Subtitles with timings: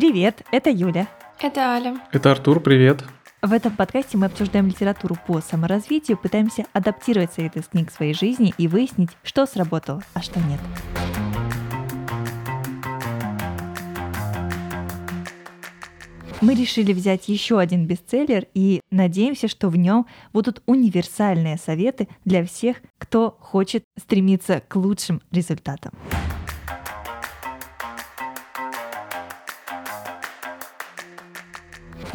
[0.00, 1.08] Привет, это Юля.
[1.42, 2.00] Это Аля.
[2.10, 3.04] Это Артур, привет.
[3.42, 8.14] В этом подкасте мы обсуждаем литературу по саморазвитию, пытаемся адаптировать советы из книг в своей
[8.14, 10.58] жизни и выяснить, что сработало, а что нет.
[16.40, 22.42] Мы решили взять еще один бестселлер и надеемся, что в нем будут универсальные советы для
[22.46, 25.92] всех, кто хочет стремиться к лучшим результатам.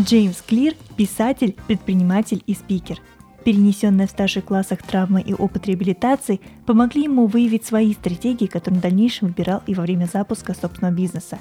[0.01, 2.99] Джеймс Клир– писатель, предприниматель и спикер.
[3.45, 8.83] Перенесенные в старших классах травмы и опыт реабилитации помогли ему выявить свои стратегии, которые в
[8.83, 11.39] дальнейшем выбирал и во время запуска собственного бизнеса.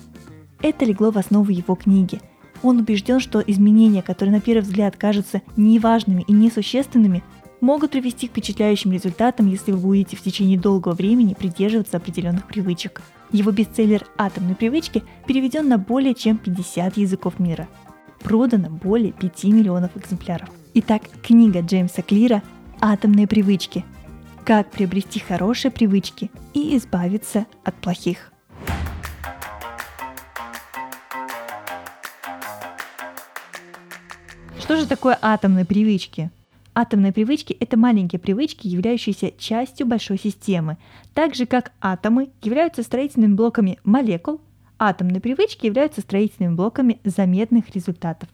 [0.63, 2.21] Это легло в основу его книги.
[2.63, 7.25] Он убежден, что изменения, которые на первый взгляд кажутся неважными и несущественными,
[7.61, 13.03] могут привести к впечатляющим результатам, если вы будете в течение долгого времени придерживаться определенных привычек.
[13.33, 17.67] Его бестселлер «Атомные привычки» переведен на более чем 50 языков мира–
[18.25, 20.49] продано более 5 миллионов экземпляров.
[20.73, 22.43] Итак, книга Джеймса Клира
[22.81, 23.85] «Атомные привычки.
[24.45, 28.33] Как приобрести хорошие привычки и избавиться от плохих».
[34.59, 36.31] Что же такое атомные привычки?
[36.75, 40.79] Атомные привычки– это маленькие привычки, являющиеся частью большой системы,
[41.13, 44.41] так же как атомы являются строительными блоками молекул,
[44.79, 48.29] Атомные привычки являются строительными блоками заметных результатов.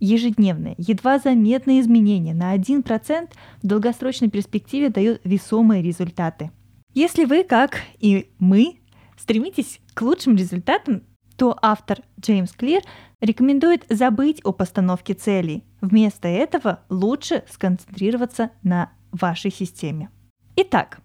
[0.00, 3.30] Ежедневные, едва заметные изменения на 1%
[3.62, 6.50] в долгосрочной перспективе дают весомые результаты.
[6.94, 8.80] Если вы, как и мы,
[9.16, 11.04] стремитесь к лучшим результатам,
[11.36, 12.82] то автор Джеймс Клир
[13.20, 15.64] рекомендует забыть о постановке целей.
[15.80, 20.10] Вместо этого лучше сконцентрироваться на вашей системе.
[20.56, 21.00] Итак,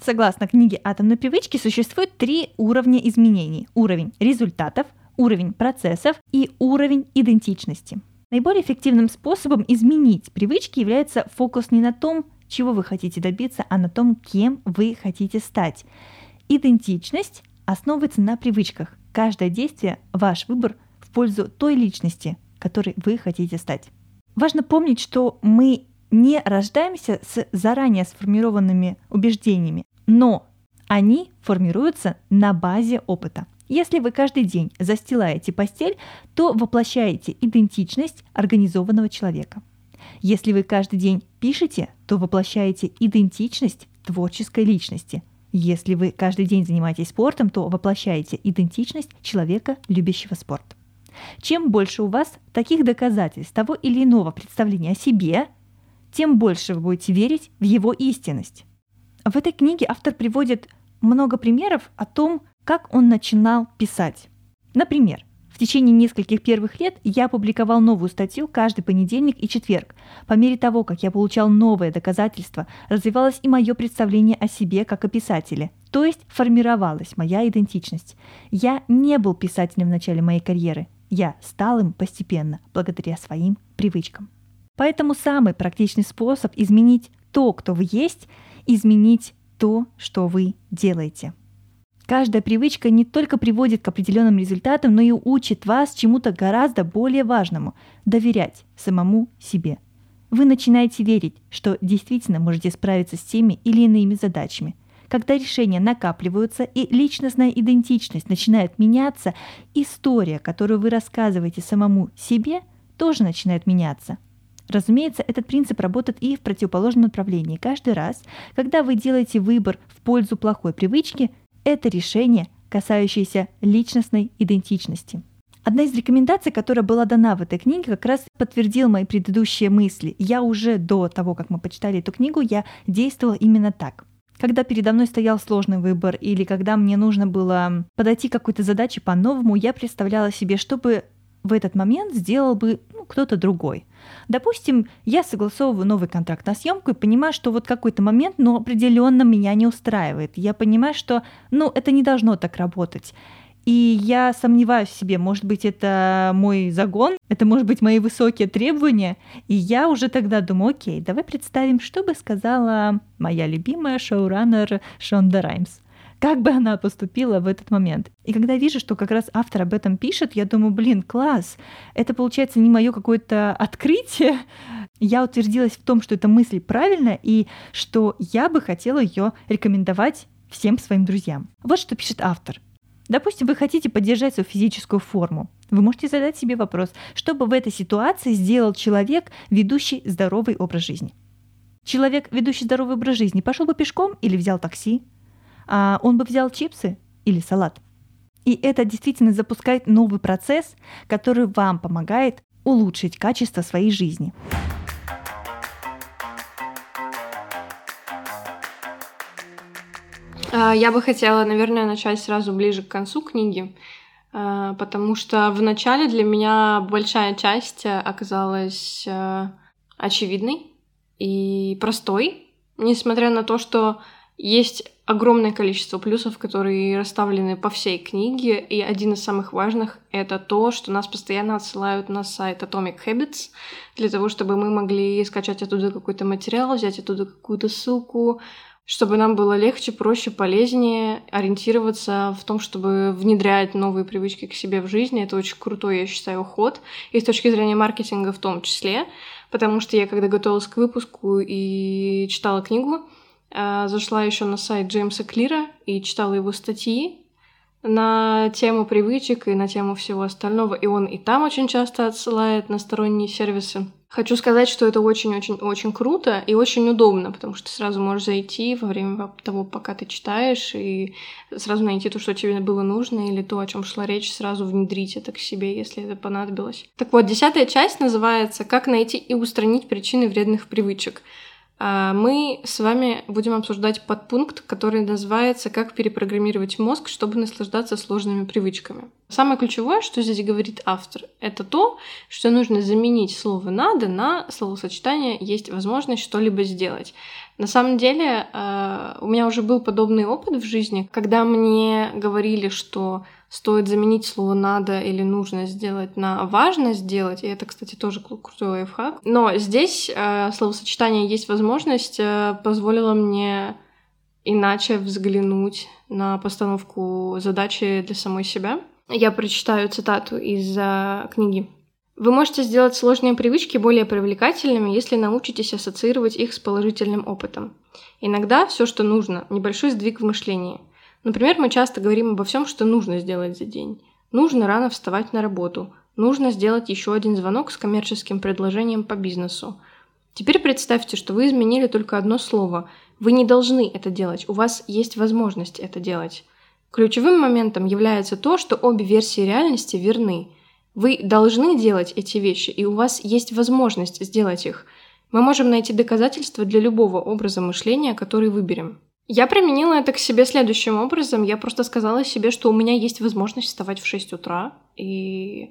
[0.00, 3.66] Согласно книге «Атомной привычки» существует три уровня изменений.
[3.74, 8.00] Уровень результатов, уровень процессов и уровень идентичности.
[8.30, 13.76] Наиболее эффективным способом изменить привычки является фокус не на том, чего вы хотите добиться, а
[13.76, 15.84] на том, кем вы хотите стать.
[16.48, 18.96] Идентичность основывается на привычках.
[19.12, 23.88] Каждое действие– ваш выбор в пользу той личности, которой вы хотите стать.
[24.36, 30.46] Важно помнить, что мы не рождаемся с заранее сформированными убеждениями, но
[30.88, 33.46] они формируются на базе опыта.
[33.68, 35.98] Если вы каждый день застилаете постель,
[36.34, 39.62] то воплощаете идентичность организованного человека.
[40.22, 45.22] Если вы каждый день пишете, то воплощаете идентичность творческой личности.
[45.52, 50.74] Если вы каждый день занимаетесь спортом, то воплощаете идентичность человека, любящего спорт.
[51.42, 55.48] Чем больше у вас таких доказательств того или иного представления о себе,
[56.12, 58.64] тем больше вы будете верить в его истинность.
[59.24, 60.68] В этой книге автор приводит
[61.00, 64.28] много примеров о том, как он начинал писать.
[64.74, 69.94] Например, в течение нескольких первых лет я публиковал новую статью каждый понедельник и четверг.
[70.26, 75.04] По мере того, как я получал новые доказательства, развивалось и мое представление о себе как
[75.04, 78.16] о писателе, то есть формировалась моя идентичность.
[78.50, 84.30] Я не был писателем в начале моей карьеры, я стал им постепенно, благодаря своим привычкам.
[84.76, 88.28] Поэтому самый практичный способ изменить то, кто вы есть,
[88.68, 91.32] изменить то, что вы делаете.
[92.06, 97.24] Каждая привычка не только приводит к определенным результатам, но и учит вас чему-то гораздо более
[97.24, 97.74] важному–
[98.06, 99.78] доверять самому себе.
[100.30, 104.76] Вы начинаете верить, что действительно можете справиться с теми или иными задачами.
[105.08, 109.34] Когда решения накапливаются и личностная идентичность начинает меняться,
[109.74, 112.60] история, которую вы рассказываете самому себе,
[112.96, 114.18] тоже начинает меняться–
[114.68, 117.56] Разумеется, этот принцип работает и в противоположном направлении.
[117.56, 118.22] Каждый раз,
[118.54, 121.30] когда вы делаете выбор в пользу плохой привычки,
[121.64, 125.22] это решение, касающееся личностной идентичности.
[125.64, 130.14] Одна из рекомендаций, которая была дана в этой книге, как раз подтвердила мои предыдущие мысли.
[130.18, 134.06] Я уже до того, как мы почитали эту книгу, я действовала именно так.
[134.38, 139.00] Когда передо мной стоял сложный выбор или когда мне нужно было подойти к какой-то задаче
[139.00, 141.04] по-новому, я представляла себе, чтобы
[141.42, 143.84] в этот момент сделал бы кто-то другой.
[144.28, 149.22] Допустим, я согласовываю новый контракт на съемку и понимаю, что вот какой-то момент, ну, определенно
[149.22, 150.32] меня не устраивает.
[150.36, 153.14] Я понимаю, что, ну, это не должно так работать.
[153.64, 158.48] И я сомневаюсь в себе, может быть, это мой загон, это может быть мои высокие
[158.48, 159.18] требования.
[159.46, 165.42] И я уже тогда думаю, окей, давай представим, что бы сказала моя любимая шоураннер Шонда
[165.42, 165.80] Раймс
[166.20, 168.10] как бы она поступила в этот момент.
[168.24, 171.56] И когда вижу, что как раз автор об этом пишет, я думаю, блин, класс,
[171.94, 174.38] это получается не мое какое-то открытие.
[175.00, 180.26] Я утвердилась в том, что эта мысль правильная, и что я бы хотела ее рекомендовать
[180.50, 181.50] всем своим друзьям.
[181.62, 182.60] Вот что пишет автор.
[183.08, 185.50] Допустим, вы хотите поддержать свою физическую форму.
[185.70, 190.82] Вы можете задать себе вопрос, что бы в этой ситуации сделал человек, ведущий здоровый образ
[190.82, 191.14] жизни.
[191.84, 195.02] Человек, ведущий здоровый образ жизни, пошел бы пешком или взял такси?
[195.68, 197.78] А он бы взял чипсы или салат?
[198.44, 200.74] И это действительно запускает новый процесс,
[201.06, 204.32] который вам помогает улучшить качество своей жизни.
[210.50, 213.76] А, я бы хотела, наверное, начать сразу ближе к концу книги,
[214.32, 219.52] а, потому что в начале для меня большая часть оказалась а,
[219.98, 220.72] очевидной
[221.18, 222.46] и простой,
[222.78, 224.00] несмотря на то, что
[224.38, 230.38] есть огромное количество плюсов, которые расставлены по всей книге, и один из самых важных— это
[230.38, 233.50] то, что нас постоянно отсылают на сайт Atomic Habits
[233.96, 238.40] для того, чтобы мы могли скачать оттуда какой-то материал, взять оттуда какую-то ссылку,
[238.84, 244.80] чтобы нам было легче, проще, полезнее ориентироваться в том, чтобы внедрять новые привычки к себе
[244.80, 245.24] в жизни.
[245.24, 246.80] Это очень крутой, я считаю, ход.
[247.12, 249.06] И с точки зрения маркетинга в том числе,
[249.50, 253.00] потому что я, когда готовилась к выпуску и читала книгу,
[253.50, 257.24] зашла еще на сайт Джеймса Клира и читала его статьи
[257.82, 260.74] на тему привычек и на тему всего остального.
[260.74, 263.86] И он и там очень часто отсылает на сторонние сервисы.
[264.08, 268.88] Хочу сказать, что это очень-очень-очень круто и очень удобно, потому что сразу можешь зайти во
[268.88, 271.14] время того, пока ты читаешь, и
[271.54, 275.16] сразу найти то, что тебе было нужно, или то, о чем шла речь, сразу внедрить
[275.16, 276.86] это к себе, если это понадобилось.
[276.96, 281.20] Так вот, десятая часть называется «Как найти и устранить причины вредных привычек».
[281.80, 288.44] А, мы с вами будем обсуждать подпункт, который называется «Как перепрограммировать мозг, чтобы наслаждаться сложными
[288.44, 289.04] привычками».
[289.28, 291.98] Самое ключевое, что здесь говорит автор, это то,
[292.28, 297.14] что нужно заменить слово «надо» на словосочетание «есть возможность что-либо сделать».
[297.58, 302.68] На самом деле, а, у меня уже был подобный опыт в жизни, когда мне говорили,
[302.68, 308.20] что стоит заменить слово «надо» или «нужно сделать» на «важно сделать», и это, кстати, тоже
[308.20, 309.20] крутой лайфхак.
[309.24, 313.76] Но здесь э, словосочетание «есть возможность» э, позволило мне
[314.44, 318.80] иначе взглянуть на постановку задачи для самой себя.
[319.08, 321.68] Я прочитаю цитату из э, книги.
[322.16, 327.74] Вы можете сделать сложные привычки более привлекательными, если научитесь ассоциировать их с положительным опытом.
[328.20, 330.80] Иногда все, что нужно, небольшой сдвиг в мышлении.
[331.24, 334.00] Например, мы часто говорим обо всем, что нужно сделать за день.
[334.32, 335.92] Нужно рано вставать на работу.
[336.16, 339.80] Нужно сделать еще один звонок с коммерческим предложением по бизнесу.
[340.34, 342.88] Теперь представьте, что вы изменили только одно слово.
[343.20, 346.44] Вы не должны это делать, у вас есть возможность это делать.
[346.90, 350.48] Ключевым моментом является то, что обе версии реальности верны.
[350.94, 354.86] Вы должны делать эти вещи, и у вас есть возможность сделать их.
[355.32, 358.98] Мы можем найти доказательства для любого образа мышления, который выберем.
[359.28, 361.42] Я применила это к себе следующим образом.
[361.42, 365.70] Я просто сказала себе, что у меня есть возможность вставать в 6 утра, и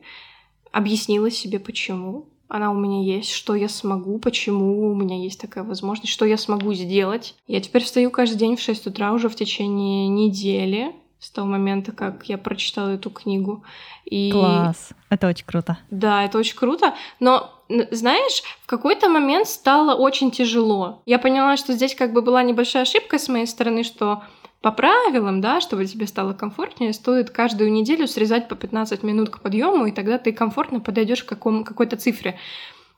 [0.71, 5.63] объяснила себе, почему она у меня есть, что я смогу, почему у меня есть такая
[5.63, 7.35] возможность, что я смогу сделать.
[7.47, 11.91] Я теперь встаю каждый день в 6 утра уже в течение недели, с того момента,
[11.91, 13.63] как я прочитала эту книгу.
[14.05, 14.31] И...
[14.31, 15.77] Класс, это очень круто.
[15.89, 17.53] Да, это очень круто, но
[17.91, 21.01] знаешь, в какой-то момент стало очень тяжело.
[21.05, 24.23] Я поняла, что здесь как бы была небольшая ошибка с моей стороны, что
[24.61, 29.39] по правилам, да, чтобы тебе стало комфортнее, стоит каждую неделю срезать по 15 минут к
[29.39, 32.39] подъему, и тогда ты комфортно подойдешь к какому, какой-то цифре.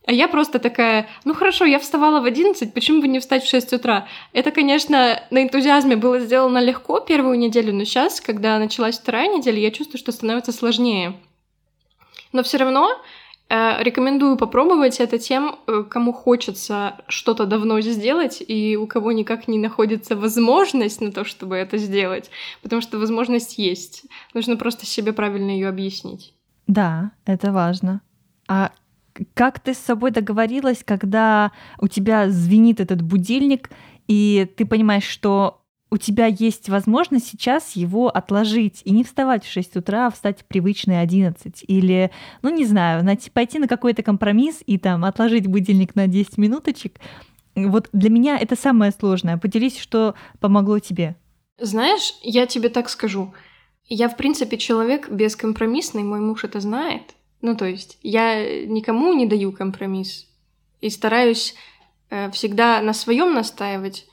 [0.09, 3.47] А я просто такая, ну хорошо, я вставала в 11, почему бы не встать в
[3.47, 4.07] 6 утра?
[4.33, 9.59] Это, конечно, на энтузиазме было сделано легко первую неделю, но сейчас, когда началась вторая неделя,
[9.59, 11.13] я чувствую, что становится сложнее.
[12.33, 12.89] Но все равно
[13.49, 19.47] э, рекомендую попробовать это тем, э, кому хочется что-то давно сделать, и у кого никак
[19.47, 22.31] не находится возможность на то, чтобы это сделать,
[22.63, 24.05] потому что возможность есть.
[24.33, 26.33] Нужно просто себе правильно ее объяснить.
[26.65, 28.01] Да, это важно.
[28.47, 28.71] А
[29.33, 33.69] как ты с собой договорилась, когда у тебя звенит этот будильник,
[34.07, 35.59] и ты понимаешь, что
[35.91, 40.41] у тебя есть возможность сейчас его отложить и не вставать в 6 утра, а встать
[40.41, 41.63] в привычные 11.
[41.67, 42.11] Или,
[42.41, 46.99] ну не знаю, найти, пойти на какой-то компромисс и там отложить будильник на 10 минуточек.
[47.55, 49.37] Вот для меня это самое сложное.
[49.37, 51.15] Поделись, что помогло тебе.
[51.59, 53.33] Знаешь, я тебе так скажу.
[53.85, 57.15] Я, в принципе, человек бескомпромиссный, мой муж это знает.
[57.41, 60.27] Ну, то есть я никому не даю компромисс
[60.81, 61.55] и стараюсь
[62.09, 64.05] э, всегда на своем настаивать.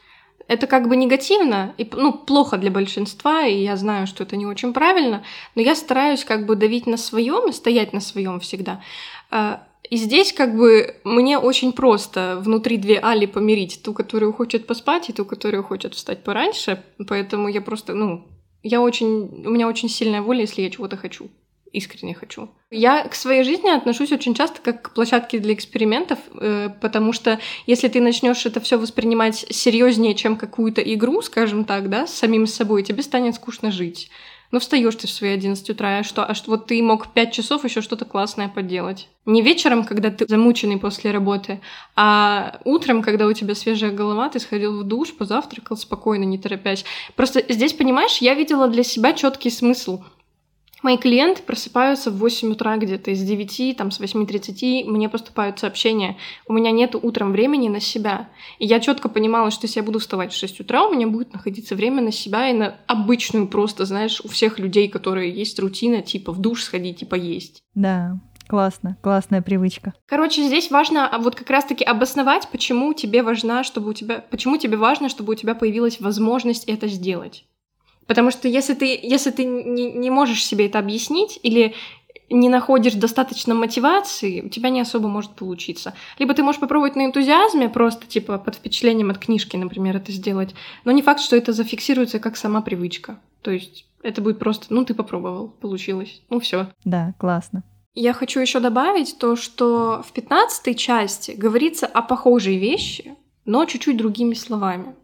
[0.49, 4.47] Это как бы негативно и ну, плохо для большинства, и я знаю, что это не
[4.47, 5.25] очень правильно,
[5.57, 8.81] но я стараюсь как бы давить на своем и стоять на своем всегда.
[9.31, 9.59] Э,
[9.91, 15.11] и здесь как бы мне очень просто внутри две Али помирить, ту, которая хочет поспать,
[15.11, 18.27] и ту, которая хочет встать пораньше, поэтому я просто, ну,
[18.63, 19.47] Я очень...
[19.47, 21.29] У меня очень сильная воля, если я чего-то хочу
[21.77, 22.49] искренне хочу.
[22.71, 27.39] Я к своей жизни отношусь очень часто как к площадке для экспериментов, э, потому что
[27.67, 32.47] если ты начнешь это все воспринимать серьезнее, чем какую-то игру, скажем так, да, с самим
[32.47, 34.11] собой, тебе станет скучно жить.
[34.53, 36.25] Ну, встаешь ты в свои 11 утра, а что?
[36.25, 39.09] А что вот ты мог 5 часов еще что-то классное поделать.
[39.25, 41.61] Не вечером, когда ты замученный после работы,
[41.97, 46.85] а утром, когда у тебя свежая голова, ты сходил в душ, позавтракал спокойно, не торопясь.
[47.17, 50.05] Просто здесь, понимаешь, я видела для себя четкий смысл—
[50.83, 56.17] Мои клиенты просыпаются в 8 утра где-то, из 9, там, с 8.30 мне поступают сообщения.
[56.47, 58.29] У меня нет утром времени на себя.
[58.59, 61.33] И я четко понимала, что если я буду вставать в 6 утра, у меня будет
[61.33, 66.03] находиться время на себя и на обычную просто, знаешь, у всех людей, которые есть рутина,
[66.03, 67.63] типа в душ сходить и поесть.
[67.75, 69.93] Да, Классно, классная привычка.
[70.07, 74.57] Короче, здесь важно а, вот как раз-таки обосновать, почему тебе важно, чтобы у тебя, почему
[74.57, 77.45] тебе важно, чтобы у тебя появилась возможность это сделать.
[78.07, 81.75] Потому что если ты, если ты не, не можешь себе это объяснить или
[82.29, 85.95] не находишь достаточно мотивации, у тебя не особо может получиться.
[86.19, 90.55] Либо ты можешь попробовать на энтузиазме, просто типа под впечатлением от книжки, например, это сделать,
[90.85, 93.21] но не факт, что это зафиксируется как сама привычка.
[93.43, 96.69] То есть это будет просто, ну ты попробовал, получилось, ну все.
[96.85, 97.63] Да, классно.
[97.95, 103.97] Я хочу еще добавить то, что в пятнадцатой части говорится о похожей вещи, но чуть-чуть
[103.97, 104.95] другими словами.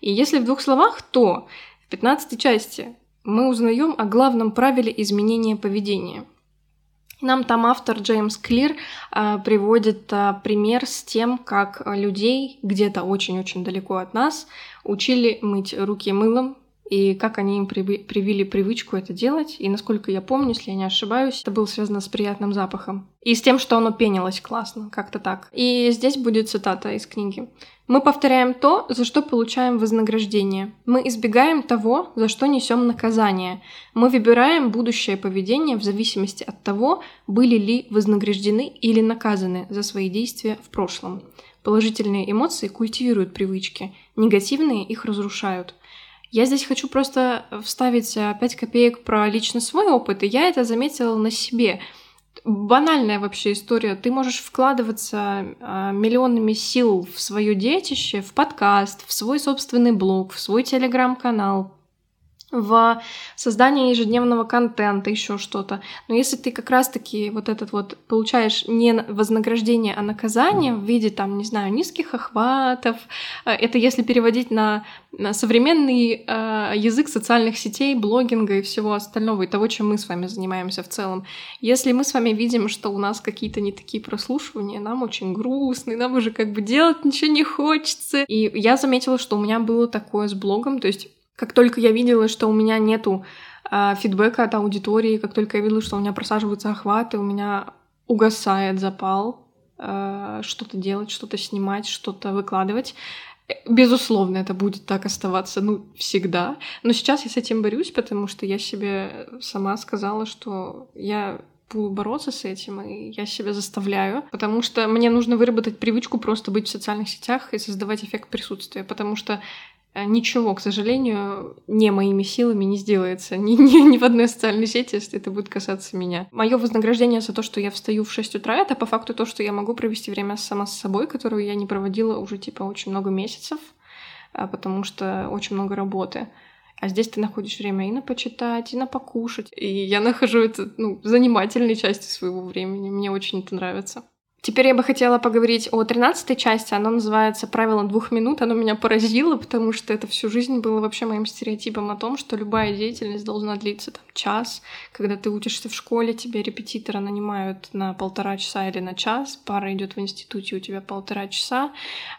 [0.00, 1.48] И если в двух словах, то
[1.86, 6.24] в 15 части мы узнаем о главном правиле изменения поведения.
[7.20, 8.74] Нам там автор Джеймс Клир
[9.12, 14.48] а, приводит а, пример с тем, как людей где-то очень-очень далеко от нас
[14.82, 16.56] учили мыть руки мылом,
[16.88, 19.56] и как они им привили привычку это делать.
[19.58, 23.08] И насколько я помню, если я не ошибаюсь, это было связано с приятным запахом.
[23.22, 25.48] И с тем, что оно пенилось классно, как-то так.
[25.52, 27.48] И здесь будет цитата из книги.
[27.88, 30.74] Мы повторяем то, за что получаем вознаграждение.
[30.86, 33.62] Мы избегаем того, за что несем наказание.
[33.94, 40.08] Мы выбираем будущее поведение в зависимости от того, были ли вознаграждены или наказаны за свои
[40.08, 41.22] действия в прошлом.
[41.62, 45.74] Положительные эмоции культивируют привычки, негативные их разрушают.
[46.30, 50.64] Я здесь хочу просто вставить 5 э, копеек про лично свой опыт, и я это
[50.64, 51.80] заметила на себе.
[52.44, 53.96] Банальная вообще история.
[53.96, 60.32] Ты можешь вкладываться э, миллионами сил в свое детище, в подкаст, в свой собственный блог,
[60.32, 61.72] в свой телеграм-канал,
[62.62, 63.02] в
[63.36, 65.80] создание ежедневного контента, еще что-то.
[66.08, 71.10] Но если ты как раз-таки вот этот вот получаешь не вознаграждение, а наказание в виде,
[71.10, 72.96] там, не знаю, низких охватов,
[73.44, 79.42] э, это если переводить на, на современный э, язык социальных сетей, блогинга и всего остального,
[79.42, 81.24] и того, чем мы с вами занимаемся в целом.
[81.60, 85.92] Если мы с вами видим, что у нас какие-то не такие прослушивания, нам очень грустно,
[85.92, 88.22] и нам уже как бы делать ничего не хочется.
[88.22, 91.92] И я заметила, что у меня было такое с блогом, то есть как только я
[91.92, 93.24] видела, что у меня нету
[93.70, 97.74] э, фидбэка от аудитории, как только я видела, что у меня просаживаются охваты, у меня
[98.06, 99.46] угасает запал
[99.78, 102.94] э, что-то делать, что-то снимать, что-то выкладывать.
[103.68, 106.56] Безусловно, это будет так оставаться, ну, всегда.
[106.82, 111.40] Но сейчас я с этим борюсь, потому что я себе сама сказала, что я
[111.70, 116.50] буду бороться с этим, и я себя заставляю, потому что мне нужно выработать привычку просто
[116.50, 121.90] быть в социальных сетях и создавать эффект присутствия, потому что Э, ничего, к сожалению, не
[121.90, 125.96] моими силами не сделается ни, ни, ни в одной социальной сети, если это будет касаться
[125.96, 126.28] меня.
[126.32, 129.42] Мое вознаграждение за то, что я встаю в 6 утра, это по факту то, что
[129.42, 133.10] я могу провести время сама с собой, которую я не проводила уже типа очень много
[133.10, 133.58] месяцев,
[134.32, 136.28] а, потому что очень много работы.
[136.78, 139.50] А здесь ты находишь время и на почитать, и на покушать.
[139.56, 142.90] И я нахожу это ну, занимательной частью своего времени.
[142.90, 144.04] Мне очень это нравится.
[144.42, 146.72] Теперь я бы хотела поговорить о тринадцатой части.
[146.72, 148.42] Оно называется «Правило двух минут».
[148.42, 152.36] Оно меня поразило, потому что это всю жизнь было вообще моим стереотипом о том, что
[152.36, 154.62] любая деятельность должна длиться там, час.
[154.92, 159.36] Когда ты учишься в школе, тебе репетитора нанимают на полтора часа или на час.
[159.44, 161.72] Пара идет в институте, у тебя полтора часа.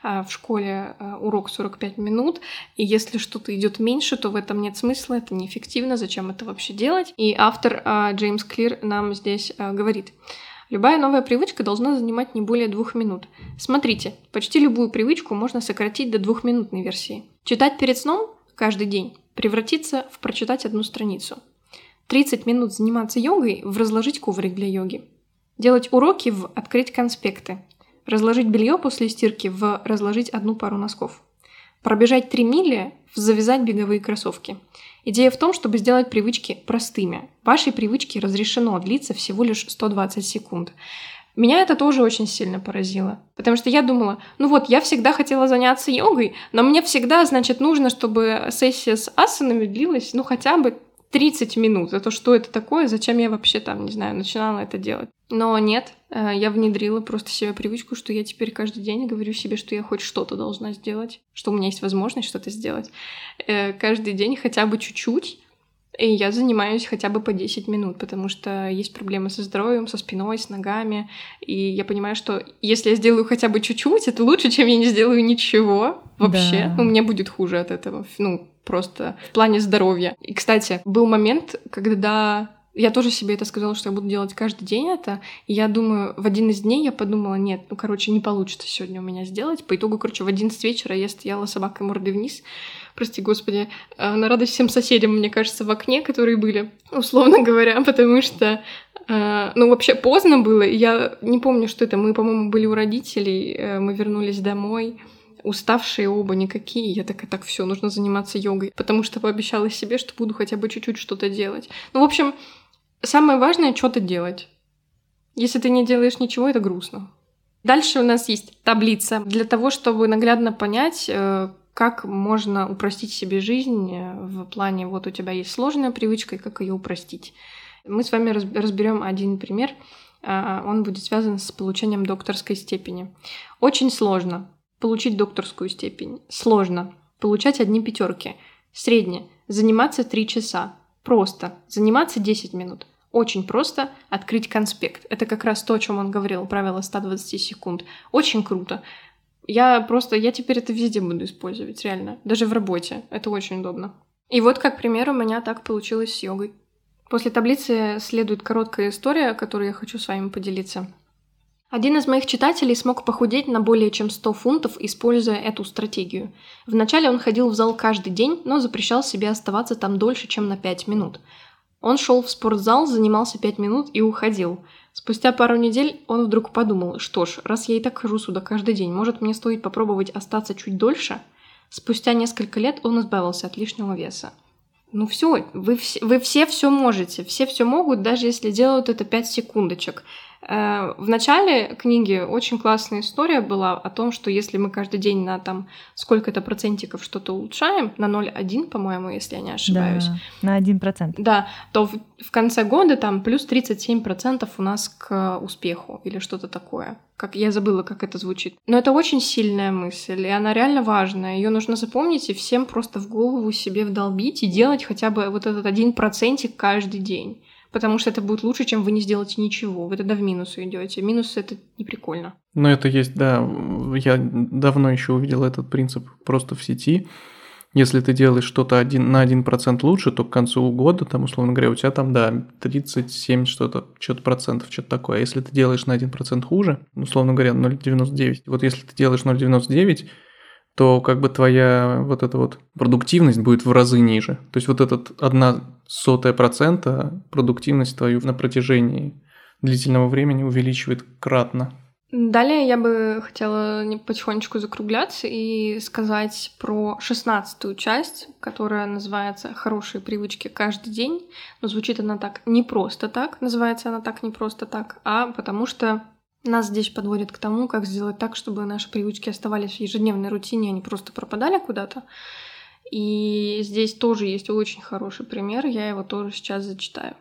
[0.04, 2.42] А в школе а, урок 45 минут.
[2.76, 6.74] И если что-то идет меньше, то в этом нет смысла, это неэффективно, зачем это вообще
[6.74, 7.14] делать?
[7.16, 10.12] И автор а, Джеймс Клир нам здесь говорит—
[10.70, 13.28] Любая новая привычка должна занимать не более двух минут.
[13.58, 17.24] Смотрите, почти любую привычку можно сократить до двухминутной версии.
[17.46, 21.38] Читать перед сном каждый день превратиться в прочитать одну страницу.
[22.08, 25.06] 30 минут заниматься йогой в разложить коврик для йоги.
[25.58, 27.60] Делать уроки в открыть конспекты.
[28.06, 31.22] Разложить белье после стирки в разложить одну пару носков.
[31.82, 34.58] Пробежать 3 мили завязать беговые кроссовки.
[35.06, 37.30] Идея в том, чтобы сделать привычки простыми.
[37.44, 40.74] Вашей привычке разрешено длиться всего лишь 120 секунд.
[41.36, 45.48] Меня это тоже очень сильно поразило, потому что я думала, ну вот, я всегда хотела
[45.48, 50.80] заняться йогой, но мне всегда, значит, нужно, чтобы сессия с асанами длилась, ну, хотя бы
[51.12, 51.94] 30 минут.
[51.94, 52.88] Это что это такое?
[52.88, 55.10] Зачем я вообще там, не знаю, начинала это делать?
[55.30, 59.76] Но нет, я внедрила просто себе привычку, что я теперь каждый день говорю себе, что
[59.76, 62.90] я хоть что-то должна сделать, что у меня есть возможность что-то сделать.
[63.46, 65.40] Э, каждый день хотя бы чуть-чуть,
[65.98, 69.98] и я занимаюсь хотя бы по 10 минут, потому что есть проблемы со здоровьем, со
[69.98, 71.10] спиной, с ногами.
[71.42, 74.86] И я понимаю, что если я сделаю хотя бы чуть-чуть, это лучше, чем я не
[74.86, 76.72] сделаю ничего вообще.
[76.76, 76.82] Да.
[76.82, 78.06] У меня будет хуже от этого.
[78.20, 80.16] Ну, просто в плане здоровья.
[80.22, 84.64] И, кстати, был момент, когда я тоже себе это сказала, что я буду делать каждый
[84.64, 85.20] день это.
[85.48, 89.02] И я думаю, в один из дней я подумала, нет, ну, короче, не получится сегодня
[89.02, 89.64] у меня сделать.
[89.64, 92.44] По итогу, короче, в 11 вечера я стояла собакой мордой вниз,
[92.96, 93.68] прости господи,
[93.98, 98.62] э, на радость всем соседям, мне кажется, в окне, которые были, условно говоря, потому что
[99.08, 100.62] э, ну, вообще поздно было.
[100.62, 101.98] Я не помню, что это.
[101.98, 104.98] Мы, по-моему, были у родителей, э, мы вернулись домой,
[105.44, 106.92] уставшие оба никакие.
[106.92, 110.70] Я такая, так, все, нужно заниматься йогой, потому что пообещала себе, что буду хотя бы
[110.70, 111.70] чуть-чуть что-то делать.
[111.94, 112.34] Ну, в общем,
[113.02, 114.48] самое важное что-то делать.
[115.36, 117.12] Если ты не делаешь ничего, это грустно.
[117.64, 121.10] Дальше у нас есть таблица для того, чтобы наглядно понять,
[121.78, 126.40] как можно упростить себе жизнь э, в плане, вот у тебя есть сложная привычка, и
[126.40, 127.36] как ее упростить.
[127.86, 129.70] Мы с вами разберем один пример.
[130.24, 133.14] А, он будет связан с получением докторской степени.
[133.60, 134.50] Очень сложно
[134.80, 136.20] получить докторскую степень.
[136.30, 138.38] Сложно получать одни пятерки.
[138.74, 139.30] Средне.
[139.48, 140.78] Заниматься 3 часа.
[141.08, 141.56] Просто.
[141.70, 142.86] Заниматься 10 минут.
[143.14, 145.06] Очень просто открыть конспект.
[145.10, 147.86] Это как раз то, о чем он говорил, правило 120 секунд.
[148.12, 148.84] Очень круто.
[149.48, 152.18] Я просто, я теперь это везде буду использовать, реально.
[152.26, 153.06] Даже в работе.
[153.10, 153.94] Это очень удобно.
[154.30, 156.52] И вот, как пример, у меня так получилось с йогой.
[157.10, 160.94] После таблицы следует короткая история, которую я хочу с вами поделиться.
[161.70, 166.32] Один из моих читателей смог похудеть на более чем 100 фунтов, используя эту стратегию.
[166.66, 170.58] Вначале он ходил в зал каждый день, но запрещал себе оставаться там дольше, чем на
[170.58, 171.20] 5 минут.
[171.82, 174.60] Он шел в спортзал, занимался 5 минут и уходил–
[174.98, 178.74] Спустя пару недель он вдруг подумал, что ж, раз я и так хожу сюда каждый
[178.74, 181.22] день, может мне стоит попробовать остаться чуть дольше?
[181.70, 184.34] Спустя несколько лет он избавился от лишнего веса.
[184.92, 189.06] Ну все, вы, все, вы все все можете, все все могут, даже если делают это
[189.06, 190.04] 5 секундочек.
[190.42, 195.24] Э, в начале книги очень классная история была о том, что если мы каждый день
[195.24, 200.06] на там сколько-то процентиков что-то улучшаем, на 0,1, по-моему, если я не ошибаюсь.
[200.42, 201.16] Да, на 1%.
[201.18, 206.48] Да, то в, в конце года там плюс 37% у нас к успеху или что-то
[206.48, 206.98] такое.
[207.18, 208.58] Как я забыла, как это звучит.
[208.68, 211.38] Но это очень сильная мысль, и она реально важная.
[211.38, 215.48] Ее нужно запомнить и всем просто в голову себе вдолбить и делать хотя бы вот
[215.48, 219.88] этот один процентик каждый день потому что это будет лучше, чем вы не сделаете ничего.
[219.88, 221.02] Вы тогда в минус идете.
[221.02, 222.34] Минус это не прикольно.
[222.54, 223.48] Но это есть, да.
[223.96, 227.08] Я давно еще увидел этот принцип просто в сети.
[227.74, 231.76] Если ты делаешь что-то на 1% лучше, то к концу года, там, условно говоря, у
[231.76, 235.18] тебя там, да, 37 что-то, что-то процентов, что-то такое.
[235.18, 240.08] А если ты делаешь на 1% хуже, условно говоря, 0,99, вот если ты делаешь 0,99,
[240.78, 244.36] то как бы твоя вот эта вот продуктивность будет в разы ниже.
[244.52, 249.20] То есть вот этот одна сотая процента продуктивность твою на протяжении
[249.64, 251.74] длительного времени увеличивает кратно.
[252.12, 260.48] Далее я бы хотела потихонечку закругляться и сказать про шестнадцатую часть, которая называется «Хорошие привычки
[260.48, 261.28] каждый день».
[261.62, 265.66] Но звучит она так не просто так, называется она так не просто так, а потому
[265.66, 266.04] что
[266.44, 270.70] нас здесь подводит к тому, как сделать так, чтобы наши привычки оставались в ежедневной рутине,
[270.70, 272.04] а не просто пропадали куда-то.
[272.92, 277.16] И здесь тоже есть очень хороший пример, я его тоже сейчас зачитаю.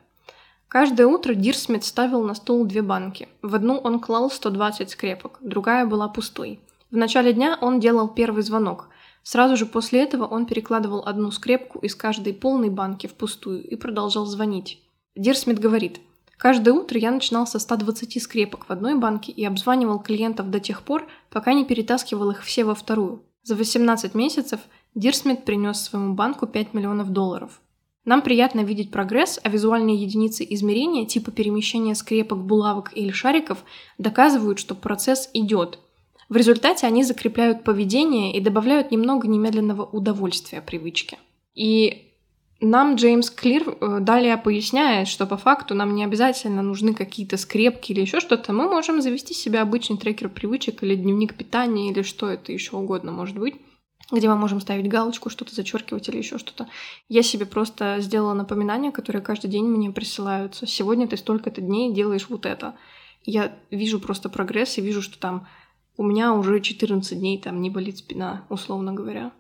[0.69, 3.29] Каждое утро Дирсмит ставил на стол две банки.
[3.43, 6.61] В одну он клал 120 скрепок, другая была пустой.
[6.91, 8.89] В начале дня он делал первый звонок.
[9.23, 13.75] Сразу же после этого он перекладывал одну скрепку из каждой полной банки в пустую и
[13.75, 14.81] продолжал звонить.
[15.17, 16.01] Дирсмит говорит,
[16.37, 20.83] Каждое утро я начинал со 120 скрепок в одной банке и обзванивал клиентов до тех
[20.83, 23.23] пор, пока не перетаскивал их все во вторую.
[23.43, 24.61] За 18 месяцев
[24.95, 27.61] Дирсмит принес своему банку 5 миллионов долларов.
[28.05, 33.65] Нам приятно видеть прогресс, а визуальные единицы измерения типа перемещения скрепок, булавок или шариков
[33.99, 35.81] доказывают, что процесс идет.
[36.29, 41.19] В результате они закрепляют поведение и добавляют немного немедленного удовольствия привычке.
[41.55, 42.13] И
[42.61, 47.93] нам Джеймс Клир э, далее поясняет, что по факту нам не обязательно нужны какие-то скрепки
[47.93, 48.53] или еще что-то.
[48.53, 53.13] Мы можем завести себе обычный трекер привычек или дневник питания или что это еще угодно
[53.13, 53.57] может быть
[54.13, 56.69] где мы можем ставить галочку, что-то зачеркивать или еще что-то.
[57.09, 60.67] Я себе просто сделала напоминания, которые каждый день мне присылаются.
[60.67, 62.77] Сегодня ты столько-то дней делаешь вот это.
[63.25, 65.49] я вижу просто прогресс и вижу, что там
[65.97, 69.33] у меня уже 14 дней там не болит спина, условно говоря.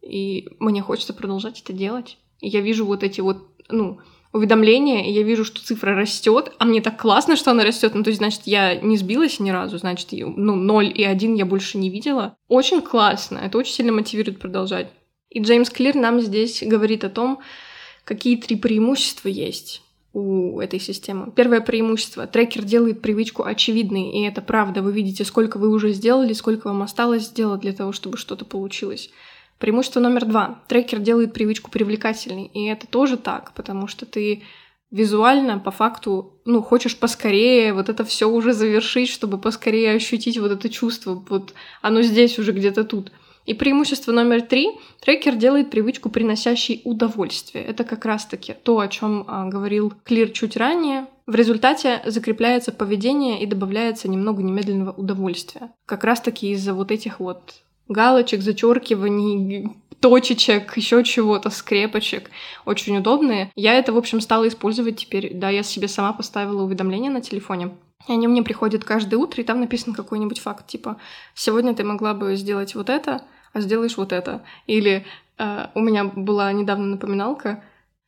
[0.00, 2.16] И мне хочется продолжать это делать.
[2.40, 3.98] Я вижу вот эти вот, ну,
[4.32, 7.94] уведомления, и я вижу, что цифра растет, а мне так классно, что она растет.
[7.94, 11.46] Ну, то есть, значит, я не сбилась ни разу, значит, ну, 0 и 1 я
[11.46, 12.36] больше не видела.
[12.48, 14.88] Очень классно, это очень сильно мотивирует продолжать.
[15.30, 17.40] И Джеймс Клир нам здесь говорит о том,
[18.04, 21.30] какие три преимущества есть у этой системы.
[21.30, 22.26] Первое преимущество.
[22.26, 24.80] Трекер делает привычку очевидной, и это правда.
[24.80, 29.10] Вы видите, сколько вы уже сделали, сколько вам осталось сделать для того, чтобы что-то получилось.
[29.58, 30.62] Преимущество номер два.
[30.68, 32.50] Трекер делает привычку привлекательной.
[32.52, 34.42] И это тоже так, потому что ты
[34.90, 40.52] визуально, по факту, ну, хочешь поскорее вот это все уже завершить, чтобы поскорее ощутить вот
[40.52, 41.24] это чувство.
[41.28, 43.12] Вот оно здесь уже где-то тут.
[43.46, 44.72] И преимущество номер три.
[45.00, 47.64] Трекер делает привычку, приносящей удовольствие.
[47.64, 51.06] Это как раз-таки то, о чем а, говорил Клир чуть ранее.
[51.26, 55.72] В результате закрепляется поведение и добавляется немного немедленного удовольствия.
[55.86, 62.30] Как раз-таки из-за вот этих вот галочек, зачеркиваний, точечек, еще чего-то, скрепочек.
[62.64, 63.50] Очень удобные.
[63.54, 65.34] Я это, в общем, стала использовать теперь.
[65.34, 67.70] Да, я себе сама поставила уведомления на телефоне.
[68.08, 70.96] И они мне приходят каждое утро, и там написан какой-нибудь факт, типа,
[71.34, 73.22] сегодня ты могла бы сделать вот это,
[73.52, 74.44] а сделаешь вот это.
[74.66, 75.04] Или
[75.38, 77.64] э, у меня была недавно напоминалка,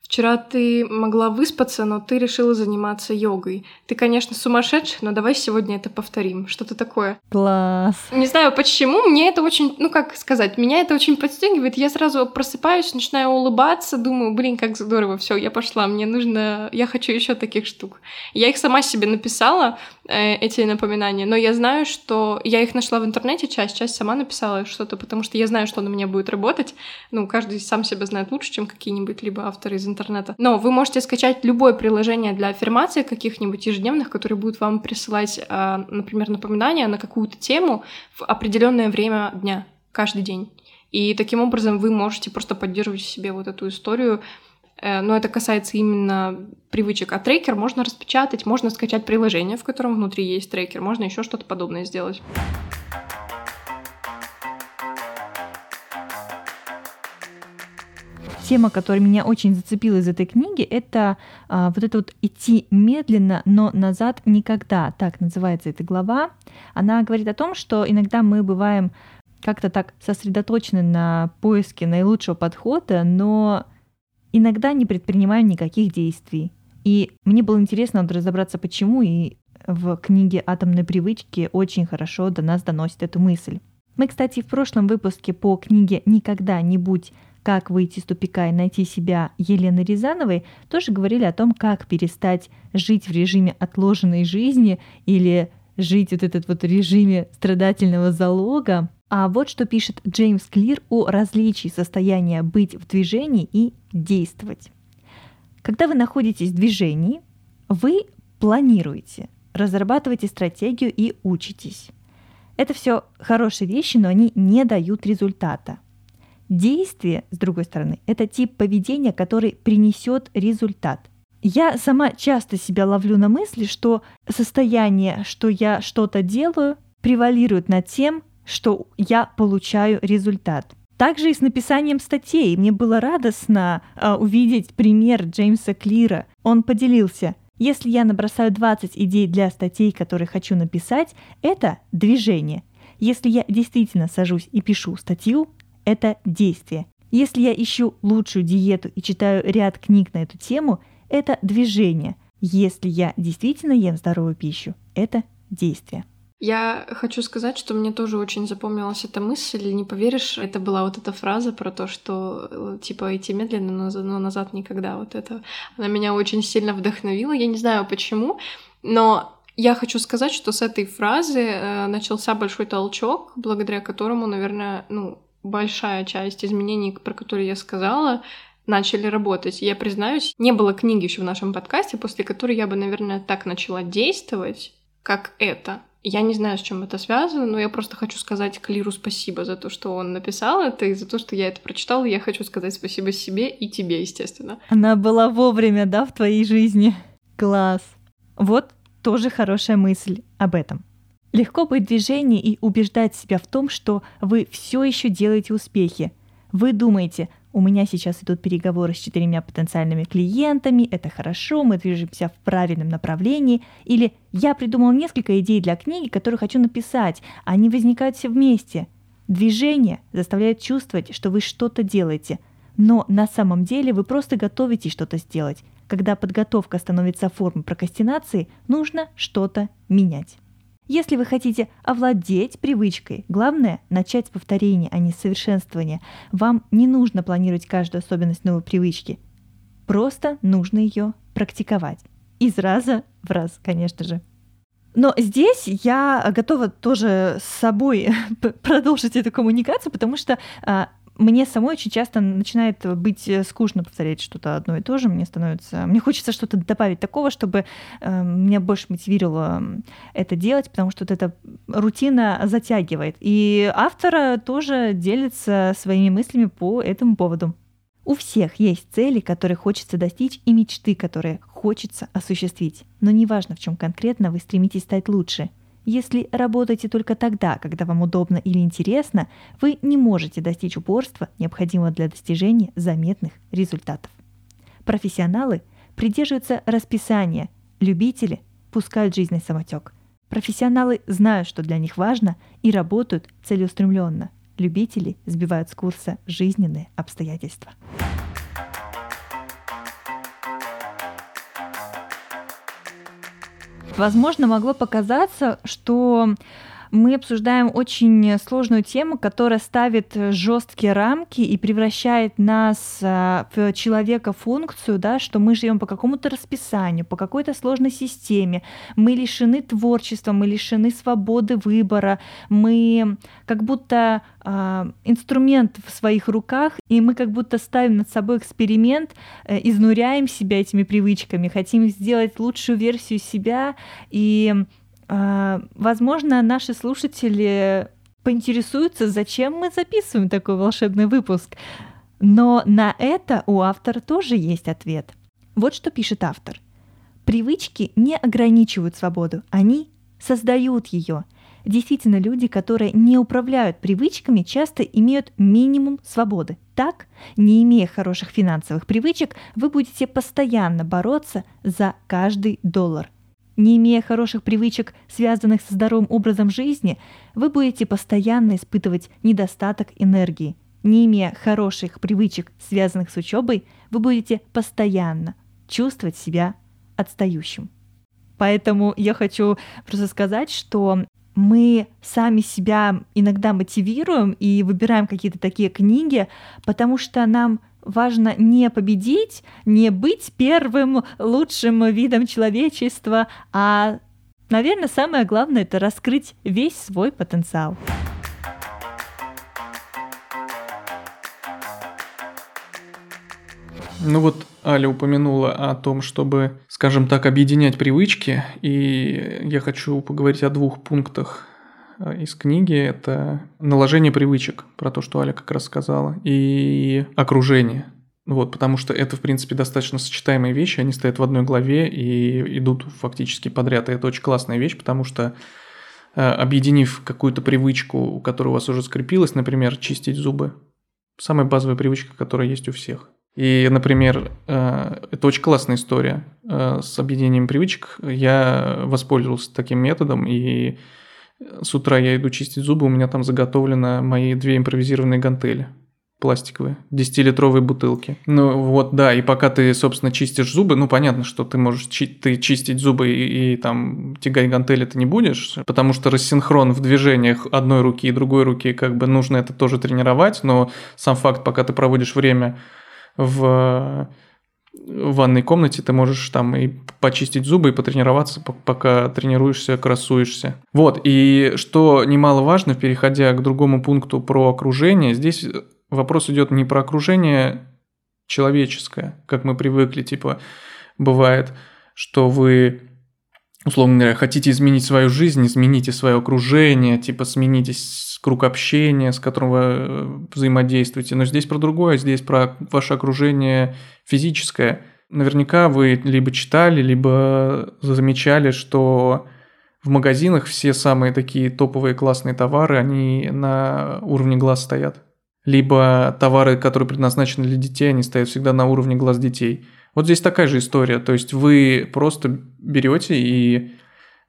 [0.09, 3.67] Вчера ты могла выспаться, но ты решила заниматься йогой.
[3.87, 6.49] Ты, конечно, сумасшедший, но давай сегодня это повторим.
[6.49, 7.21] Что-то такое.
[7.31, 7.95] Класс.
[8.11, 11.77] Не знаю почему, мне это очень, ну как сказать, меня это очень подстегивает.
[11.77, 16.87] Я сразу просыпаюсь, начинаю улыбаться, думаю, блин, как здорово, все, я пошла, мне нужно, я
[16.87, 18.01] хочу еще таких штук.
[18.33, 23.05] Я их сама себе написала, эти напоминания, но я знаю, что я их нашла в
[23.05, 26.75] интернете, часть, часть сама написала что-то, потому что я знаю, что на меня будет работать.
[27.11, 30.35] Ну, каждый сам себя знает лучше, чем какие-нибудь либо авторы из интернета.
[30.39, 35.85] Но вы можете скачать любое приложение для аффирмации каких-нибудь ежедневных, которые будут вам присылать, а,
[35.89, 40.51] например, напоминания на какую-то тему в определенное время дня, каждый день.
[40.91, 44.21] И таким образом вы можете просто поддерживать в себе вот эту историю э,
[44.81, 46.39] но это касается именно
[46.71, 47.13] привычек.
[47.13, 51.45] А трекер можно распечатать, можно скачать приложение, в котором внутри есть трекер, можно еще что-то
[51.45, 52.23] подобное сделать.
[58.49, 63.43] тема, которая меня очень зацепила из этой книги, это а, вот это вот идти медленно,
[63.45, 64.95] но назад никогда.
[64.97, 66.31] Так называется эта глава.
[66.73, 68.91] Она говорит о том, что иногда мы бываем
[69.43, 73.67] как-то так сосредоточены на поиске наилучшего подхода, но
[74.33, 76.53] иногда не предпринимаем никаких действий.
[76.85, 79.37] И мне было интересно вот разобраться, почему, и
[79.67, 83.59] в книге «Атомные привычки» очень хорошо до нас доносит эту мысль.
[83.97, 87.13] Мы, кстати, в прошлом выпуске по книге «Никогда не будь
[87.43, 92.51] «Как выйти из тупика и найти себя» Елены Рязановой тоже говорили о том, как перестать
[92.73, 98.91] жить в режиме отложенной жизни или жить вот этот вот режиме страдательного залога.
[99.11, 104.71] А вот что пишет Джеймс Клир о различии состояния быть в движении и действовать.
[105.63, 107.23] Когда вы находитесь в движении,
[107.69, 108.03] вы
[108.39, 111.91] планируете, разрабатываете стратегию и учитесь.
[112.57, 115.79] Это все хорошие вещи, но они не дают результата.
[116.49, 121.11] Действие, с другой стороны, это тип поведения, который принесет результат.
[121.41, 127.87] Я сама часто себя ловлю на мысли, что состояние, что я что-то делаю, превалирует над
[127.87, 130.75] тем, что я получаю результат.
[130.97, 132.57] Также и с написанием статей.
[132.57, 136.27] Мне было радостно э, увидеть пример Джеймса Клира.
[136.43, 137.37] Он поделился.
[137.59, 142.65] Если я набросаю 20 идей для статей, которые хочу написать, это движение.
[142.99, 145.49] Если я действительно сажусь и пишу статью,
[145.85, 146.87] это действие.
[147.11, 152.17] Если я ищу лучшую диету и читаю ряд книг на эту тему, это движение.
[152.41, 156.05] Если я действительно ем здоровую пищу, это действие.
[156.41, 159.73] Я хочу сказать, что мне тоже очень запомнилась эта мысль.
[159.73, 164.19] Не поверишь, это была вот эта фраза про то, что э, типа идти медленно, но
[164.21, 164.99] назад никогда.
[164.99, 165.43] Вот это
[165.77, 167.33] она меня очень сильно вдохновила.
[167.33, 168.39] Я не знаю почему,
[168.85, 174.87] но я хочу сказать, что с этой фразы э, начался большой толчок, благодаря которому, наверное,
[174.89, 178.23] ну, большая часть изменений, про которые я сказала,
[178.65, 179.61] начали работать.
[179.61, 183.45] Я признаюсь, не было книги еще в нашем подкасте, после которой я бы, наверное, так
[183.47, 184.73] начала действовать,
[185.03, 185.83] как это.
[186.05, 189.57] Я не знаю, с чем это связано, но я просто хочу сказать Клиру спасибо за
[189.57, 192.05] то, что он написал это, и за то, что я это прочитала.
[192.05, 194.59] Я хочу сказать спасибо себе и тебе, естественно.
[194.69, 196.95] Она была вовремя, да, в твоей жизни?
[197.37, 197.83] Класс.
[198.37, 198.71] Вот
[199.03, 200.85] тоже хорошая мысль об этом.
[201.33, 206.13] Легко быть в движении и убеждать себя в том, что вы все еще делаете успехи.
[206.53, 212.29] Вы думаете, у меня сейчас идут переговоры с четырьмя потенциальными клиентами, это хорошо, мы движемся
[212.29, 218.17] в правильном направлении, или я придумал несколько идей для книги, которые хочу написать, они возникают
[218.17, 218.87] все вместе.
[219.29, 222.39] Движение заставляет чувствовать, что вы что-то делаете,
[222.77, 225.65] но на самом деле вы просто готовитесь что-то сделать.
[225.87, 230.39] Когда подготовка становится формой прокрастинации, нужно что-то менять.
[230.89, 236.01] Если вы хотите овладеть привычкой, главное– начать с повторения, а не с совершенствования.
[236.33, 239.19] Вам не нужно планировать каждую особенность новой привычки.
[239.87, 242.01] Просто нужно ее практиковать.
[242.41, 244.23] Из раза в раз, конечно же.
[244.95, 248.09] Но здесь я готова тоже с собой
[248.63, 254.21] продолжить эту коммуникацию, потому что а, мне самой очень часто начинает быть э, скучно повторять
[254.21, 255.09] что-то одно и то же.
[255.09, 255.85] Мне становится...
[255.87, 257.65] Мне хочется что-то добавить такого, чтобы
[258.01, 259.63] э, меня больше мотивировало
[260.15, 261.35] это делать, потому что вот эта
[261.67, 263.17] рутина затягивает.
[263.19, 267.55] И автор тоже делится своими мыслями по этому поводу.
[268.05, 272.85] У всех есть цели, которые хочется достичь, и мечты, которые хочется осуществить.
[273.01, 275.51] Но неважно, в чем конкретно вы стремитесь стать лучше–
[275.91, 279.29] если работаете только тогда, когда вам удобно или интересно,
[279.61, 284.11] вы не можете достичь упорства, необходимого для достижения заметных результатов.
[284.85, 285.63] Профессионалы
[285.97, 287.49] придерживаются расписания,
[287.81, 289.95] любители пускают жизнь на самотек.
[290.29, 294.31] Профессионалы знают, что для них важно, и работают целеустремленно.
[294.59, 297.73] Любители сбивают с курса жизненные обстоятельства.
[303.99, 306.35] Возможно, могло показаться, что
[306.91, 314.33] мы обсуждаем очень сложную тему, которая ставит жесткие рамки и превращает нас а, в человека
[314.33, 318.63] функцию, да, что мы живем по какому-то расписанию, по какой-то сложной системе,
[318.97, 326.75] мы лишены творчества, мы лишены свободы выбора, мы как будто э, инструмент в своих руках,
[326.89, 332.39] и мы как будто ставим над собой эксперимент, э, изнуряем себя этими привычками, хотим сделать
[332.39, 333.77] лучшую версию себя
[334.11, 334.55] и
[335.09, 337.89] возможно, наши слушатели
[338.23, 341.57] поинтересуются, зачем мы записываем такой волшебный выпуск.
[342.21, 345.13] Но на это у автора тоже есть ответ.
[345.55, 346.61] Вот что пишет автор.
[347.25, 349.91] Привычки не ограничивают свободу, они
[350.21, 351.25] создают ее.
[351.65, 356.57] Действительно, люди, которые не управляют привычками, часто имеют минимум свободы.
[356.75, 363.11] Так, не имея хороших финансовых привычек, вы будете постоянно бороться за каждый доллар–
[363.59, 366.97] не имея хороших привычек, связанных со здоровым образом жизни,
[367.35, 370.57] вы будете постоянно испытывать недостаток энергии.
[370.85, 375.35] Не имея хороших привычек, связанных с учебой, вы будете постоянно
[375.67, 376.55] чувствовать себя
[376.97, 377.69] отстающим.
[378.39, 385.69] Поэтому я хочу просто сказать, что мы сами себя иногда мотивируем и выбираем какие-то такие
[385.69, 386.29] книги,
[386.65, 393.99] потому что нам важно не победить, не быть первым лучшим видом человечества, а,
[394.51, 397.77] наверное, самое главное это раскрыть весь свой потенциал.
[404.01, 410.45] Ну вот Аля упомянула о том, чтобы, скажем так, объединять привычки, и я хочу поговорить
[410.45, 411.48] о двух пунктах
[412.19, 417.93] из книги– это наложение привычек, про то, что Аля как раз сказала, и окружение.
[418.27, 422.59] Вот, потому что это, в принципе, достаточно сочетаемые вещи, они стоят в одной главе и
[422.59, 423.89] идут фактически подряд.
[423.89, 425.35] И это очень классная вещь, потому что
[426.15, 430.53] э, объединив какую-то привычку, которая у вас уже скрепилась, например, чистить зубы,
[431.19, 433.09] самая базовая привычка, которая есть у всех.
[433.35, 437.99] И, например, э, это очень классная история с объединением привычек.
[438.03, 440.77] Я воспользовался таким методом, и
[441.63, 445.69] с утра я иду чистить зубы, у меня там заготовлены мои две импровизированные гантели
[446.21, 448.19] пластиковые, 10-литровые бутылки.
[448.27, 452.09] Ну вот, да, и пока ты, собственно, чистишь зубы, ну понятно, что ты можешь чи-
[452.09, 456.81] ты чистить зубы и, и там тягать гантели ты не будешь, потому что рассинхрон в
[456.81, 461.45] движениях одной руки и другой руки, как бы нужно это тоже тренировать, но сам факт,
[461.45, 462.59] пока ты проводишь время
[463.17, 464.09] в
[464.87, 466.69] в ванной комнате ты можешь там и
[467.01, 470.57] почистить зубы, и потренироваться, пока тренируешься, красуешься.
[470.73, 475.47] Вот, и что немаловажно, переходя к другому пункту про окружение, здесь
[475.91, 477.67] вопрос идет не про окружение
[478.27, 480.39] человеческое, как мы привыкли, типа,
[480.99, 481.53] бывает,
[481.95, 482.88] что вы
[483.65, 487.73] условно говоря, хотите изменить свою жизнь, измените свое окружение, типа смените
[488.23, 491.15] круг общения, с которым вы э, взаимодействуете.
[491.15, 494.83] Но здесь про другое, здесь про ваше окружение физическое.
[495.11, 499.27] Наверняка вы либо читали, либо замечали, что
[499.83, 505.05] в магазинах все самые такие топовые классные товары, они на уровне глаз стоят.
[505.49, 509.65] либо товары, которые предназначены для детей, они стоят всегда на уровне глаз детей.
[509.95, 510.99] Вот здесь такая же история.
[510.99, 513.73] То есть вы просто берете и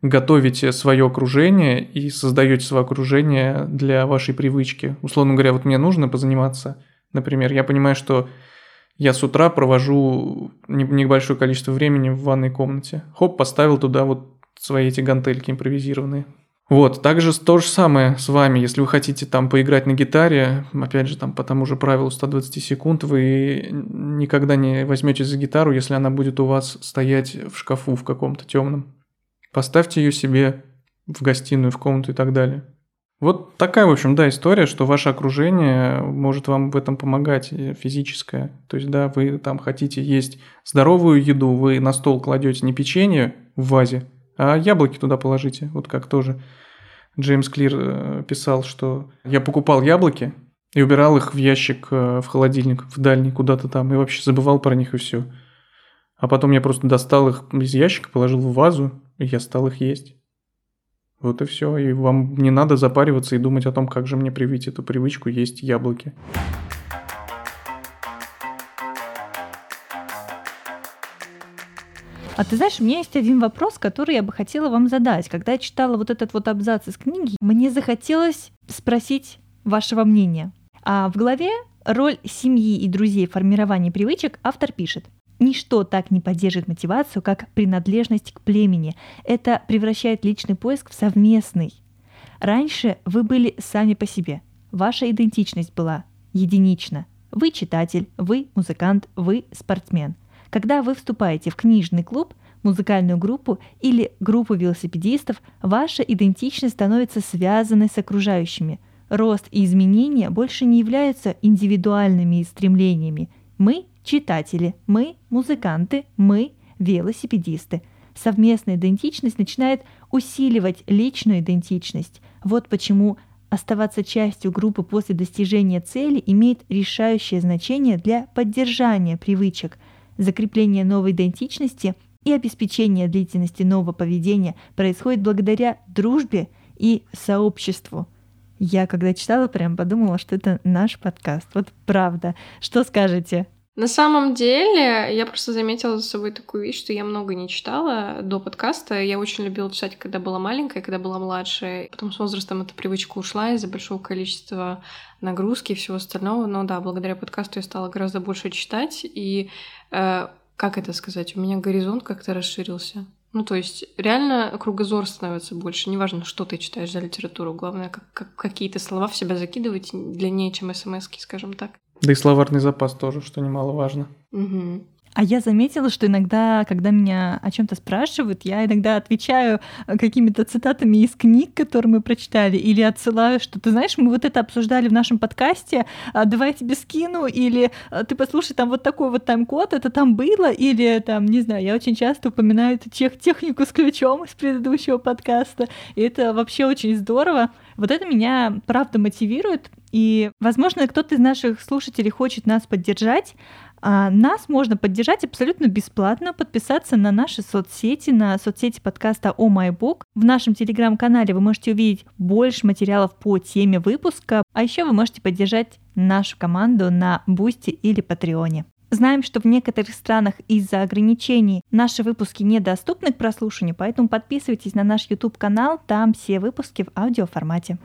[0.02, 4.96] готовите свое окружение и создаете свое окружение для вашей привычки.
[5.02, 8.30] Условно говоря, вот мне нужно позаниматься, например, я понимаю, что
[8.98, 13.04] я с утра провожу небольшое количество времени в ванной комнате.
[13.16, 16.26] Хоп, поставил туда вот свои эти гантельки импровизированные.
[16.70, 21.08] Вот, также то же самое с вами, если вы хотите там поиграть на гитаре, опять
[21.08, 25.96] же там по тому же правилу 120 секунд, вы никогда не возьмете за гитару, если
[25.96, 28.94] она будет у вас стоять в шкафу в каком-то темном.
[29.52, 30.64] Поставьте ее себе
[31.08, 32.64] в гостиную, в комнату и так далее.
[33.20, 37.74] Вот такая, в общем, да, история, что ваше окружение может вам в этом помогать, э,
[37.74, 38.52] физическое.
[38.68, 43.36] То есть, да, вы там хотите есть здоровую еду, вы на стол кладете не печенье
[43.58, 44.06] в вазе,
[44.40, 45.70] а яблоки туда положите.
[45.74, 46.42] Вот как тоже
[47.20, 50.34] Джеймс Клир э, писал, что я покупал яблоки
[50.74, 54.60] и убирал их в ящик э, в холодильник, в дальний куда-то там, и вообще забывал
[54.60, 55.26] про них и все.
[56.16, 59.82] А потом я просто достал их из ящика, положил в вазу, и я стал их
[59.82, 60.16] есть.
[61.20, 61.76] Вот и все.
[61.76, 65.28] И вам не надо запариваться и думать о том, как же мне привить эту привычку
[65.28, 66.14] есть яблоки.
[72.40, 75.28] А ты знаешь, у меня есть один вопрос, который я бы хотела вам задать.
[75.28, 80.54] Когда я читала вот этот вот абзац из книги, мне захотелось спросить вашего мнения.
[80.82, 81.50] А в главе
[81.84, 85.04] роль семьи и друзей в формировании привычек автор пишет.
[85.40, 88.96] Ничто так не поддерживает мотивацию, как принадлежность к племени.
[89.26, 91.74] Это превращает личный поиск в совместный.
[92.40, 94.42] Раньше вы были сами по себе.
[94.72, 97.06] Ваша идентичность была единична.
[97.32, 100.16] Вы читатель, вы музыкант, вы спортсмен.
[100.50, 102.34] Когда вы вступаете в книжный клуб,
[102.64, 108.80] музыкальную группу или группу велосипедистов, ваша идентичность становится связанной с окружающими.
[109.10, 113.30] Рост и изменения больше не являются индивидуальными стремлениями.
[113.58, 117.82] Мы читатели, мы музыканты, мы велосипедисты.
[118.16, 122.22] Совместная идентичность начинает усиливать личную идентичность.
[122.44, 123.18] Вот почему
[123.50, 129.78] оставаться частью группы после достижения цели имеет решающее значение для поддержания привычек,
[130.20, 138.08] закрепления новой идентичности и обеспечения длительности нового поведения происходит благодаря дружбе и сообществу.
[138.60, 141.48] Я когда читала, прям подумала, что это наш подкаст.
[141.54, 142.36] Вот правда.
[142.60, 143.48] Что скажете?
[143.80, 148.22] На самом деле, я просто заметила за собой такую вещь, что я много не читала
[148.22, 149.02] до подкаста.
[149.02, 151.88] Я очень любила читать, когда была маленькая, когда была младше.
[151.90, 154.84] Потом с возрастом эта привычка ушла из-за большого количества
[155.22, 156.46] нагрузки и всего остального.
[156.46, 159.06] Но да, благодаря подкасту я стала гораздо больше читать.
[159.06, 159.50] И,
[159.92, 163.06] э, как это сказать, у меня горизонт как-то расширился.
[163.32, 165.90] Ну, то есть, реально кругозор становится больше.
[165.90, 167.54] Неважно, что ты читаешь за литературу.
[167.54, 171.72] Главное, как, как какие-то слова в себя закидывать длиннее, чем смс скажем так.
[172.02, 174.08] Да и словарный запас тоже, что немаловажно.
[174.32, 174.84] Угу.
[175.16, 180.46] А я заметила, что иногда, когда меня о чем-то спрашивают, я иногда отвечаю э, какими-то
[180.46, 184.88] цитатами из книг, которые мы прочитали, или отсылаю, что ты знаешь, мы вот это обсуждали
[184.88, 189.10] в нашем подкасте, а давай я тебе скину, или э, ты послушай, там вот такой
[189.10, 193.20] вот тайм-код, это там было, или там, не знаю, я очень часто упоминаю эту тех,
[193.20, 197.50] технику с ключом из предыдущего подкаста, и это вообще очень здорово.
[197.78, 203.36] Вот это меня, правда, мотивирует, и, возможно, кто-то из наших слушателей хочет нас поддержать,
[203.82, 209.72] а нас можно поддержать абсолютно бесплатно, подписаться на наши соцсети, на соцсети подкаста «О мой
[209.72, 210.04] бог».
[210.16, 215.22] В нашем телеграм-канале вы можете увидеть больше материалов по теме выпуска, а еще вы можете
[215.22, 218.66] поддержать нашу команду на Бусти или Патреоне.
[218.92, 224.84] Знаем, что в некоторых странах из-за ограничений наши выпуски недоступны к прослушиванию, поэтому подписывайтесь на
[224.84, 227.78] наш YouTube-канал, там все выпуски в аудиоформате.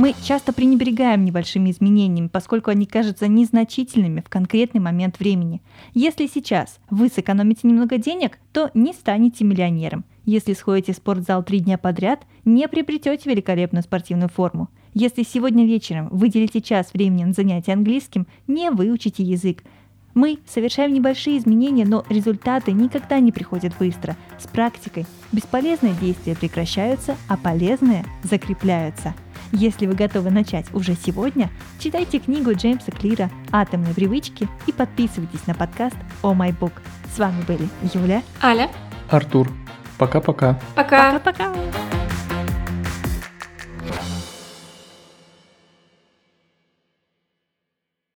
[0.00, 5.60] Мы часто пренебрегаем небольшими изменениями, поскольку они кажутся незначительными в конкретный момент времени.
[5.92, 10.06] Если сейчас вы сэкономите немного денег, то не станете миллионером.
[10.24, 14.70] Если сходите в спортзал три дня подряд, не приобретете великолепную спортивную форму.
[14.94, 19.64] Если сегодня вечером выделите час времени на занятие английским, не выучите язык.
[20.14, 24.16] Мы совершаем небольшие изменения, но результаты никогда не приходят быстро.
[24.38, 29.14] С практикой бесполезные действия прекращаются, а полезные закрепляются.
[29.52, 35.54] Если вы готовы начать уже сегодня, читайте книгу Джеймса Клира «Атомные привычки» и подписывайтесь на
[35.54, 36.72] подкаст «О май бук».
[37.14, 38.70] С вами были Юля, Аля,
[39.10, 39.50] Артур.
[39.98, 40.58] Пока-пока.
[40.76, 41.18] Пока.
[41.18, 41.99] Пока-пока.